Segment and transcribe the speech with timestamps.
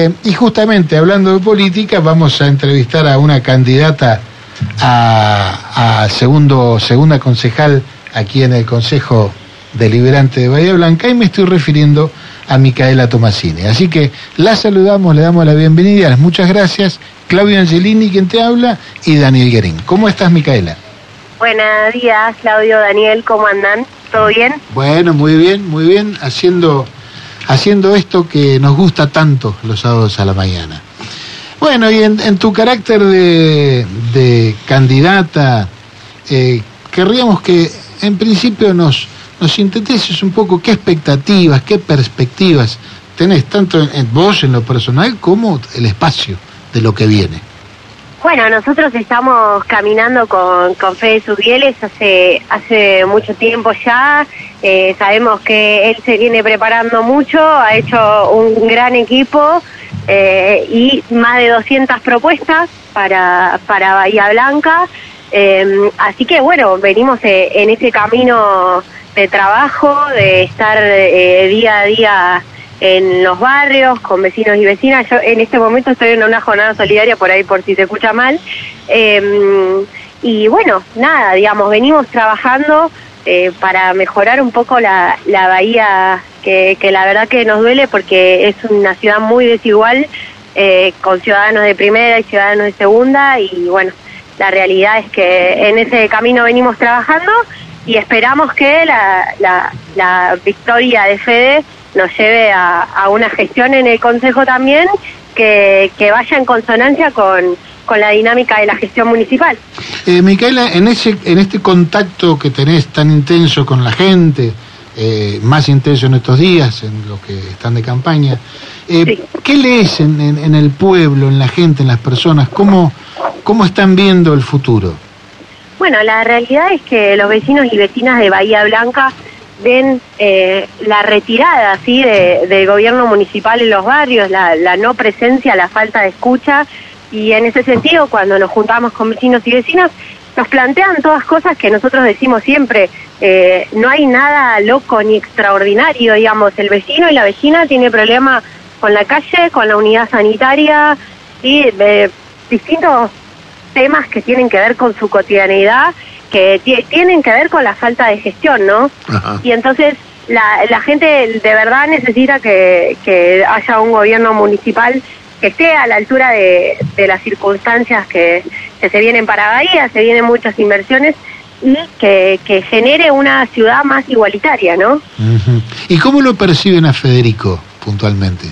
[0.00, 4.20] Eh, y justamente hablando de política, vamos a entrevistar a una candidata
[4.80, 7.82] a, a segundo, segunda concejal
[8.14, 9.30] aquí en el Consejo
[9.74, 12.10] Deliberante de Bahía Blanca y me estoy refiriendo
[12.48, 13.62] a Micaela Tomasini.
[13.66, 16.98] Así que la saludamos, le damos la bienvenida, muchas gracias.
[17.28, 19.76] Claudio Angelini, quien te habla, y Daniel Guerín.
[19.84, 20.76] ¿Cómo estás, Micaela?
[21.38, 23.86] Buenos días, Claudio, Daniel, ¿cómo andan?
[24.10, 24.54] ¿Todo bien?
[24.74, 26.86] Bueno, muy bien, muy bien, haciendo,
[27.50, 30.80] haciendo esto que nos gusta tanto los sábados a la mañana.
[31.58, 35.68] Bueno, y en, tu carácter de, candidata,
[36.30, 37.70] eh, querríamos que
[38.02, 39.06] en principio nos,
[39.40, 42.78] nos sintetices un poco qué expectativas, qué perspectivas
[43.16, 46.36] tenés, tanto en, vos en lo personal como el espacio
[46.72, 47.49] de lo que viene.
[48.22, 54.26] Bueno, nosotros estamos caminando con, con Fede Subieles hace, hace mucho tiempo ya.
[54.62, 59.62] Eh, sabemos que él se viene preparando mucho, ha hecho un gran equipo
[60.06, 64.86] eh, y más de 200 propuestas para, para Bahía Blanca.
[65.32, 68.82] Eh, así que bueno, venimos en ese camino
[69.14, 72.44] de trabajo, de estar eh, día a día
[72.80, 75.08] en los barrios, con vecinos y vecinas.
[75.08, 78.12] Yo en este momento estoy en una jornada solidaria, por ahí por si se escucha
[78.12, 78.40] mal.
[78.88, 79.84] Em,
[80.22, 82.90] y bueno, nada, digamos, venimos trabajando
[83.26, 87.86] eh, para mejorar un poco la, la bahía, que, que, la verdad que nos duele
[87.86, 90.06] porque es una ciudad muy desigual,
[90.54, 93.92] eh, con ciudadanos de primera y ciudadanos de segunda, y bueno,
[94.38, 97.30] la realidad es que en ese camino venimos trabajando
[97.86, 104.00] y esperamos que la, la, victoria de Fede nos lleve a, una gestión en el
[104.00, 104.86] Consejo también
[105.34, 107.56] que, vaya en consonancia con,
[107.98, 109.58] la dinámica de la gestión municipal.
[110.06, 114.52] Eh, Micaela, en, ese, en este contacto que tenés tan intenso con la gente,
[114.96, 118.38] eh, más intenso en estos días, en los que están de campaña,
[118.88, 122.48] eh, ¿qué lees en, en, el pueblo, en la gente, en las personas?
[122.50, 122.92] ¿Cómo,
[123.42, 124.94] ¿Cómo están viendo el futuro?
[125.80, 129.12] Bueno, la realidad es que los vecinos y vecinas de Bahía Blanca
[129.62, 132.02] ven eh, la retirada ¿sí?
[132.02, 136.66] del gobierno municipal en los barrios, la, no presencia, la falta de escucha.
[137.12, 139.90] Y en ese sentido cuando nos juntamos con vecinos y vecinas
[140.36, 142.88] nos plantean todas cosas que nosotros decimos siempre,
[143.20, 148.44] eh, no hay nada loco ni extraordinario, digamos, el vecino y la vecina tiene problemas
[148.78, 150.96] con la calle, con la unidad sanitaria
[151.42, 152.10] y eh,
[152.48, 153.10] distintos
[153.74, 155.94] temas que tienen que ver con su cotidianidad,
[156.30, 158.90] que tienen que ver con la falta de gestión, ¿no?
[159.42, 159.96] Y entonces
[160.28, 165.02] la, la gente de verdad necesita que, que haya un gobierno municipal
[165.40, 168.44] que esté a la altura de, de las circunstancias que,
[168.80, 171.16] que, se vienen para Bahía, se vienen muchas inversiones
[171.62, 175.00] y que, que genere una ciudad más igualitaria, ¿no?
[175.88, 178.46] ¿Y cómo lo perciben a Federico puntualmente?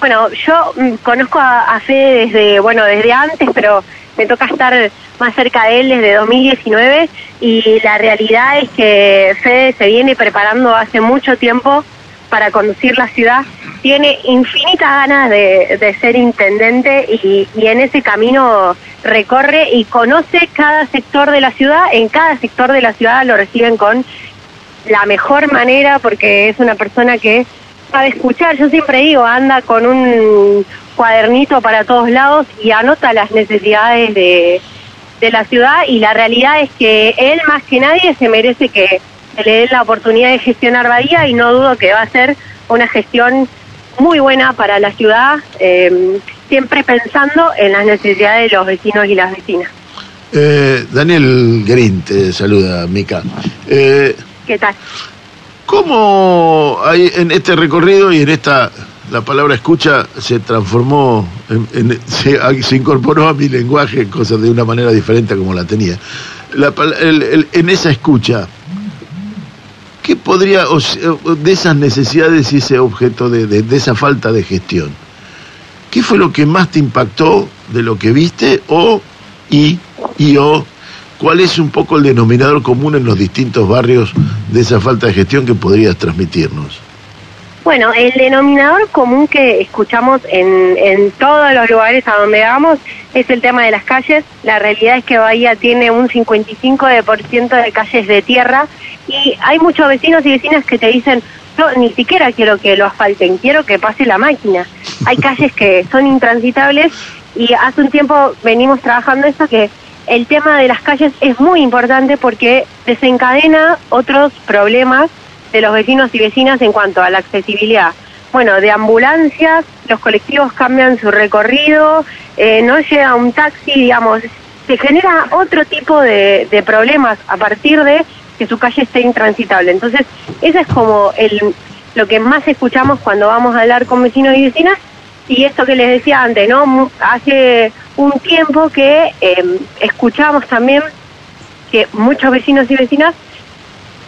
[0.00, 3.82] Bueno, yo mm, conozco a, a Fede desde, bueno, desde antes, pero
[4.16, 7.08] me toca estar más cerca de él desde 2019
[7.40, 11.84] y la realidad es que Fede se viene preparando hace mucho tiempo
[12.28, 13.42] para conducir la ciudad.
[13.82, 21.30] Tiene infinitas ganas de, ser intendente y, en ese camino recorre y conoce cada sector
[21.30, 21.84] de la ciudad.
[21.92, 24.04] En cada sector de la ciudad lo reciben con
[24.88, 27.46] la mejor manera porque es una persona que
[27.90, 28.56] sabe escuchar.
[28.56, 34.60] Yo siempre digo, anda con un, cuadernito para todos lados y anota las necesidades de,
[35.20, 39.00] de la ciudad y la realidad es que él más que nadie se merece que
[39.44, 42.36] le dé la oportunidad de gestionar Bahía y no dudo que va a ser
[42.68, 43.48] una gestión
[43.98, 46.18] muy buena para la ciudad, eh,
[46.48, 49.70] siempre pensando en las necesidades de los vecinos y las vecinas.
[50.32, 53.22] Eh, Daniel Green te saluda, Mica.
[53.68, 54.74] Eh, ¿Qué tal?
[55.64, 58.70] ¿Cómo hay en este recorrido y en esta
[59.10, 64.90] la palabra escucha se transformó, en, se, incorporó a mi lenguaje, cosas de una manera
[64.90, 65.98] diferente como la tenía.
[66.52, 68.48] en esa escucha,
[70.02, 70.64] ¿qué podría,
[71.38, 74.90] de esas necesidades y ese objeto de, de, esa falta de gestión,
[75.90, 79.00] qué fue lo que más te impactó de lo que viste o
[79.50, 79.78] y,
[80.18, 80.66] y o
[81.18, 84.12] cuál es un poco el denominador común en los distintos barrios
[84.50, 86.85] de esa falta de gestión que podrías transmitirnos?
[87.66, 92.78] Bueno, el denominador común que escuchamos en, en todos los lugares a donde vamos
[93.12, 94.24] es el tema de las calles.
[94.44, 98.68] La realidad es que Bahía tiene un 55% de calles de tierra
[99.08, 101.20] y hay muchos vecinos y vecinas que te dicen,
[101.58, 104.64] yo ni siquiera quiero que lo asfalten, quiero que pase la máquina.
[105.04, 106.92] Hay calles que son intransitables
[107.34, 109.70] y hace un tiempo venimos trabajando eso que
[110.06, 115.10] el tema de las calles es muy importante porque desencadena otros problemas
[115.52, 117.92] de los vecinos y vecinas en cuanto a la accesibilidad.
[118.32, 122.04] bueno, de ambulancias, los colectivos cambian su recorrido,
[122.36, 124.22] eh, no llega un taxi, digamos,
[124.66, 128.04] se genera otro tipo de, problemas a partir de
[128.38, 129.70] que su calle esté intransitable.
[129.70, 130.02] Entonces,
[130.42, 131.54] eso es como el,
[131.94, 134.78] lo que más escuchamos cuando vamos a hablar con vecinos y vecinas.
[135.28, 136.90] Y esto que les decía antes, ¿no?
[137.00, 139.44] Hace un tiempo que eh,
[139.80, 140.82] escuchamos también
[141.70, 143.14] que muchos vecinos y vecinas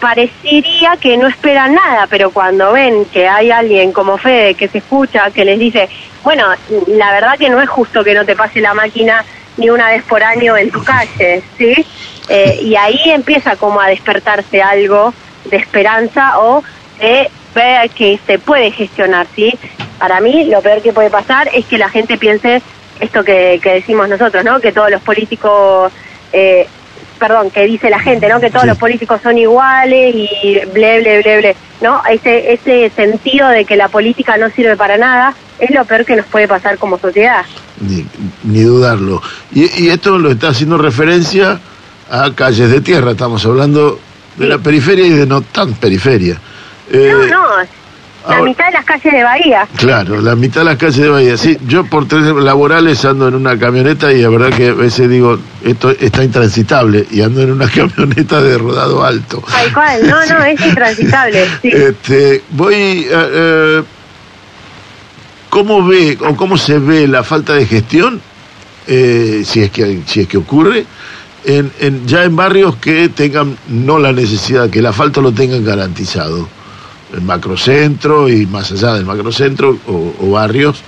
[0.01, 4.79] parecería que no esperan nada, pero cuando ven que hay alguien como Fede que se
[4.79, 5.89] escucha, que les dice,
[6.23, 6.47] bueno,
[6.87, 9.25] la verdad que no es justo que no te pase la máquina
[9.57, 11.75] ni una vez por año en tu calle, ¿sí?
[12.29, 15.13] Eh, y ahí empieza como a despertarse algo
[15.47, 16.63] de esperanza o
[17.01, 19.59] de ver que se puede gestionar, ¿sí?
[19.99, 22.63] Para mí lo peor que puede pasar es que la gente piense
[23.01, 24.61] esto que, que decimos nosotros, ¿no?
[24.61, 25.93] Que todos los políticos
[26.33, 26.69] eh,
[27.19, 28.41] perdón, que dice la gente, ¿no?
[28.41, 30.29] Que todos los políticos son iguales y
[30.73, 32.03] ble, ble, ble, ble, ¿no?
[32.09, 36.17] Ese, ese sentido de que la política no sirve para nada es lo peor que
[36.17, 37.45] nos puede pasar como sociedad.
[37.81, 38.07] Ni,
[38.45, 39.21] ni dudarlo.
[39.53, 41.61] Y, y esto lo está haciendo referencia
[42.11, 44.01] a calles de tierra, estamos hablando
[44.37, 44.51] de Sí.
[44.51, 46.41] la periferia y de no tan periferia.
[46.93, 47.45] Eh, no, no,
[48.29, 49.69] la mitad de las calles de Bahía.
[49.77, 51.37] Claro, la mitad de las calles de Bahía.
[51.37, 55.09] Sí, yo por tres laborales ando en una camioneta y la verdad que a veces
[55.09, 59.43] digo, esto está intransitable y ando en una camioneta de rodado alto.
[59.51, 61.47] Tal cual, no, no, es intransitable.
[61.63, 61.69] Sí.
[61.73, 63.83] Este, voy, eh, eh,
[65.51, 68.21] ¿cómo ve o cómo se ve la falta de gestión,
[68.87, 70.85] eh, si es que si es que ocurre,
[71.45, 75.65] en, en- ya en barrios que tengan no la necesidad, que el asfalto lo tengan
[75.65, 76.49] garantizado,
[77.13, 80.83] el macrocentro y más allá del macrocentro o, o barrios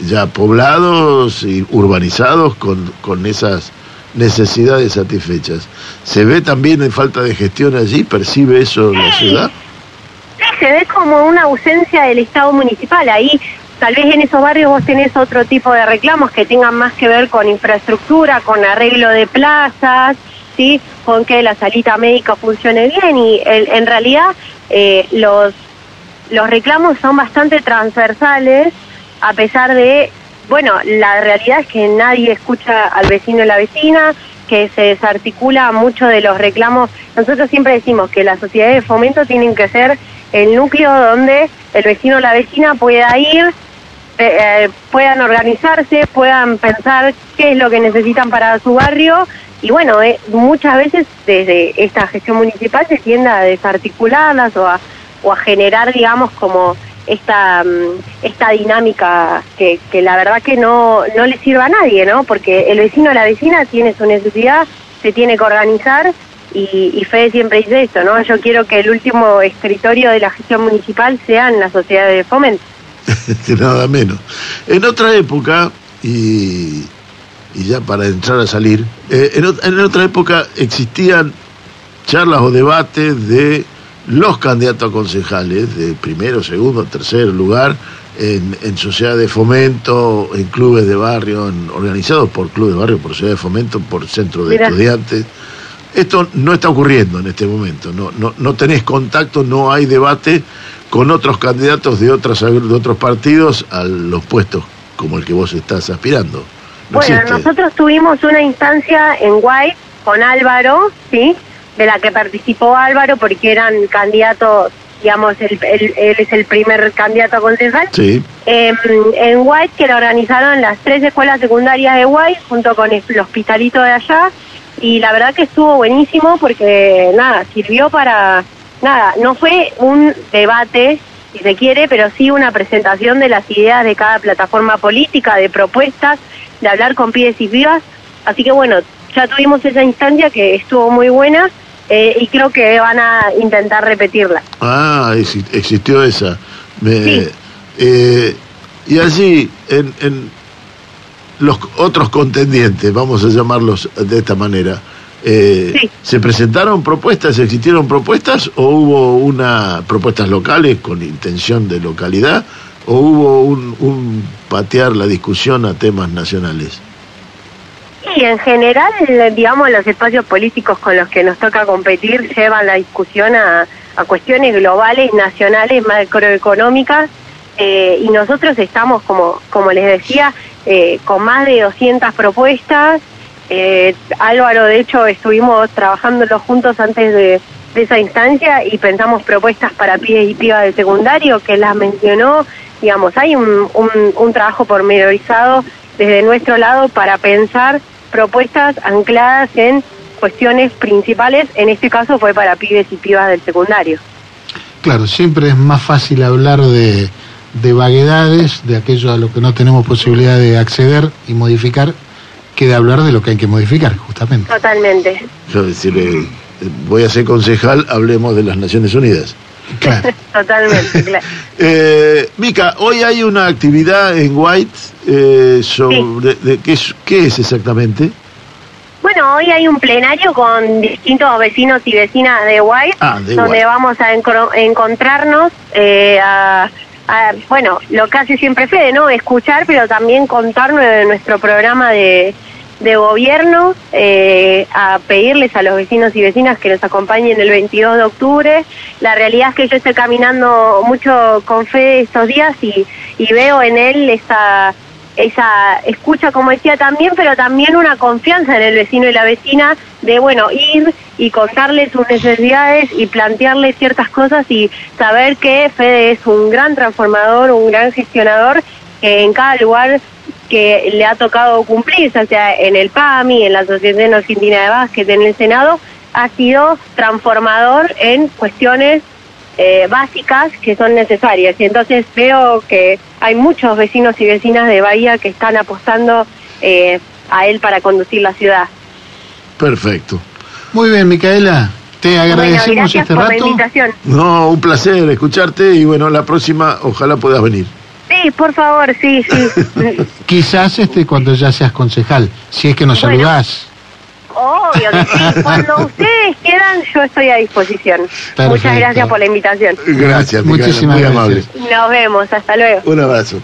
[0.00, 3.72] ya poblados y urbanizados con, con esas
[4.14, 5.68] necesidades satisfechas.
[6.04, 8.04] ¿Se ve también en falta de gestión allí?
[8.04, 9.50] ¿Percibe eso la ciudad?
[10.38, 13.08] Sí, se ve como una ausencia del Estado municipal.
[13.08, 13.40] Ahí,
[13.78, 17.08] tal vez en esos barrios vos tenés otro tipo de reclamos que tengan más que
[17.08, 20.16] ver con infraestructura, con arreglo de plazas,
[20.56, 20.80] ¿sí?
[21.10, 23.16] Con que la salita médica funcione bien.
[23.16, 24.30] Y en realidad
[24.70, 25.52] eh, los,
[26.30, 28.72] los reclamos son bastante transversales,
[29.20, 30.12] a pesar de,
[30.48, 34.14] bueno, la realidad es que nadie escucha al vecino y la vecina,
[34.48, 36.90] que se desarticula mucho de los reclamos.
[37.16, 39.98] Nosotros siempre decimos que las sociedades de fomento tienen que ser
[40.32, 43.52] el núcleo donde el vecino o la vecina pueda ir,
[44.20, 49.26] eh, eh, puedan organizarse, puedan pensar qué es lo que necesitan para su barrio.
[49.62, 54.78] Y bueno, eh, muchas veces desde esta gestión municipal se tiende a desarticularlas o a,
[55.22, 56.76] o a generar, digamos, como
[57.06, 62.24] esta, mm, esta dinámica que, la verdad que no, no le sirve a nadie, ¿no?
[62.24, 64.66] Porque el vecino o la vecina tiene su necesidad,
[65.00, 66.12] se tiene que organizar
[66.52, 68.20] y, y Fede siempre dice esto, ¿no?
[68.20, 72.22] Yo quiero que el último escritorio de la gestión municipal sea en la sociedad de
[72.22, 72.62] fomento.
[73.58, 74.18] Nada menos.
[74.66, 75.70] En otra época,
[76.02, 76.82] y,
[77.54, 81.32] y ya para entrar a salir, eh, en, ot- en otra época existían
[82.06, 83.64] charlas o debates de
[84.08, 87.76] los candidatos a concejales de primero, segundo, tercer lugar
[88.18, 92.98] en, en sociedades de fomento, en clubes de barrio, en- organizados por clubes de barrio,
[92.98, 94.68] por sociedades de fomento, por centros de Mira.
[94.68, 95.24] estudiantes.
[95.94, 100.40] Esto no está ocurriendo en este momento, no, no, no tenés contacto, no hay debate
[100.90, 104.64] con otros candidatos de, otras, de otros partidos a los puestos
[104.96, 106.44] como el que vos estás aspirando.
[106.90, 107.32] No Bueno, existe.
[107.32, 111.34] nosotros tuvimos una instancia en White con Álvaro, ¿sí?
[111.78, 116.92] De la que participó Álvaro porque eran candidatos, digamos, él, él- él es el primer
[116.92, 117.88] candidato a concejal.
[117.92, 118.76] Sí, Em,
[119.14, 123.80] en White, que lo organizaron las tres escuelas secundarias de White, junto con el hospitalito
[123.80, 124.30] de allá,
[124.80, 128.42] y la verdad que estuvo buenísimo porque, nada, sirvió para,
[128.82, 131.00] nada, no fue un debate,
[131.32, 135.48] si se quiere, pero sí una presentación de las ideas de cada plataforma política, de
[135.50, 136.18] propuestas,
[136.60, 137.82] de hablar con pibes y pibas,
[138.24, 138.76] así que bueno,
[139.14, 141.50] ya tuvimos esa instancia que estuvo muy buena,
[141.88, 144.42] eh, y creo que van a intentar repetirla.
[144.60, 146.38] Ah, exi- existió esa.
[146.80, 146.92] Me-
[147.24, 147.28] Sí.
[147.78, 148.36] eh,
[148.86, 150.30] y allí, en, en
[151.40, 154.80] los otros contendientes, vamos a llamarlos de esta manera,
[155.24, 155.90] eh, Sí.
[156.02, 162.44] ¿se presentaron propuestas, existieron propuestas o hubo una propuestas locales con intención de localidad
[162.86, 166.80] o hubo un, un patear la discusión a temas nacionales?
[168.16, 168.92] Y en general,
[169.34, 174.04] digamos, los espacios políticos con los que nos toca competir llevan la discusión a, a
[174.04, 177.10] cuestiones globales, nacionales, macroeconómicas,
[177.58, 180.32] eh, y nosotros estamos, como, como les decía,
[180.64, 183.02] eh, con más de 200 propuestas.
[183.50, 187.40] Eh, Álvaro, de hecho, estuvimos trabajándolo juntos antes de,
[187.74, 192.44] esa instancia y pensamos propuestas para pibes y pibas del secundario que las mencionó,
[192.82, 195.64] digamos, hay un, un, un trabajo pormenorizado
[195.96, 197.80] desde nuestro lado para pensar
[198.10, 199.84] propuestas ancladas en
[200.18, 204.00] cuestiones principales, en este caso fue para pibes y pibas del secundario.
[204.82, 207.08] Claro, siempre es más fácil hablar de,
[207.54, 211.92] de vaguedades, de aquello a lo que no tenemos posibilidad de acceder y modificar,
[212.60, 214.52] que de hablar de lo que hay que modificar, justamente.
[214.52, 215.24] Totalmente.
[215.50, 216.26] Yo decirle,
[216.88, 219.34] voy a ser concejal, hablemos de las Naciones Unidas.
[219.78, 220.10] Claro.
[220.34, 221.26] Totalmente, claro.
[221.58, 227.38] Eh, Mica, hoy hay una actividad en White eh, sobre de, ¿qué, es, qué es
[227.38, 228.10] exactamente.
[229.00, 233.52] Bueno, hoy hay un plenario con distintos vecinos y vecinas de White, Ah, de donde
[233.52, 233.64] White.
[233.64, 236.68] vamos a encro- encontrarnos eh, a,
[237.08, 239.08] a, bueno, lo que hace siempre Fede, ¿no?
[239.08, 242.34] Escuchar, pero también contarnos de nuestro programa de,
[242.80, 247.96] de gobierno, eh, a pedirles a los vecinos y vecinas que nos acompañen el 22
[247.96, 248.64] de octubre.
[249.00, 252.86] La realidad es que yo estoy caminando mucho con Fede estos días y,
[253.18, 254.74] y veo en él esa
[255.16, 259.76] esa escucha, como decía también, pero también una confianza en el vecino y la vecina
[260.02, 266.12] de, bueno, ir y contarle sus necesidades y plantearle ciertas cosas y saber que Fede
[266.12, 268.62] es un gran transformador, un gran gestionador
[269.00, 270.00] que en cada lugar
[270.50, 274.68] que le ha tocado cumplir, ya sea en el PAMI, en la Asociación Argentina de
[274.68, 275.80] Básquet, en el Senado,
[276.12, 279.02] ha sido transformador en cuestiones
[279.56, 281.54] eh, básicas que son necesarias.
[281.58, 286.26] Y entonces veo que hay muchos vecinos y vecinas de Bahía que están apostando
[286.60, 286.98] eh,
[287.30, 288.64] a él para conducir la ciudad.
[289.56, 290.20] Perfecto.
[290.72, 293.90] Muy bien, Micaela, te Bueno, agradecemos gracias este por la invitación.
[294.04, 297.66] No, un placer escucharte y bueno, la próxima ojalá puedas venir.
[298.10, 299.48] Sí, por favor, sí, sí.
[300.26, 303.16] Quizás este cuando ya seas concejal, si es que nos Bueno.
[303.18, 303.66] saludás.
[304.34, 305.42] Obvio que sí.
[305.42, 308.00] Cuando ustedes quieran, yo estoy a disposición.
[308.02, 308.48] Perfecto.
[308.48, 309.76] Muchas gracias por la invitación.
[309.86, 311.10] Gracias, Muchísimas muy gracias.
[311.10, 311.44] amable.
[311.70, 312.80] Nos vemos, hasta luego.
[312.84, 313.36] Un abrazo.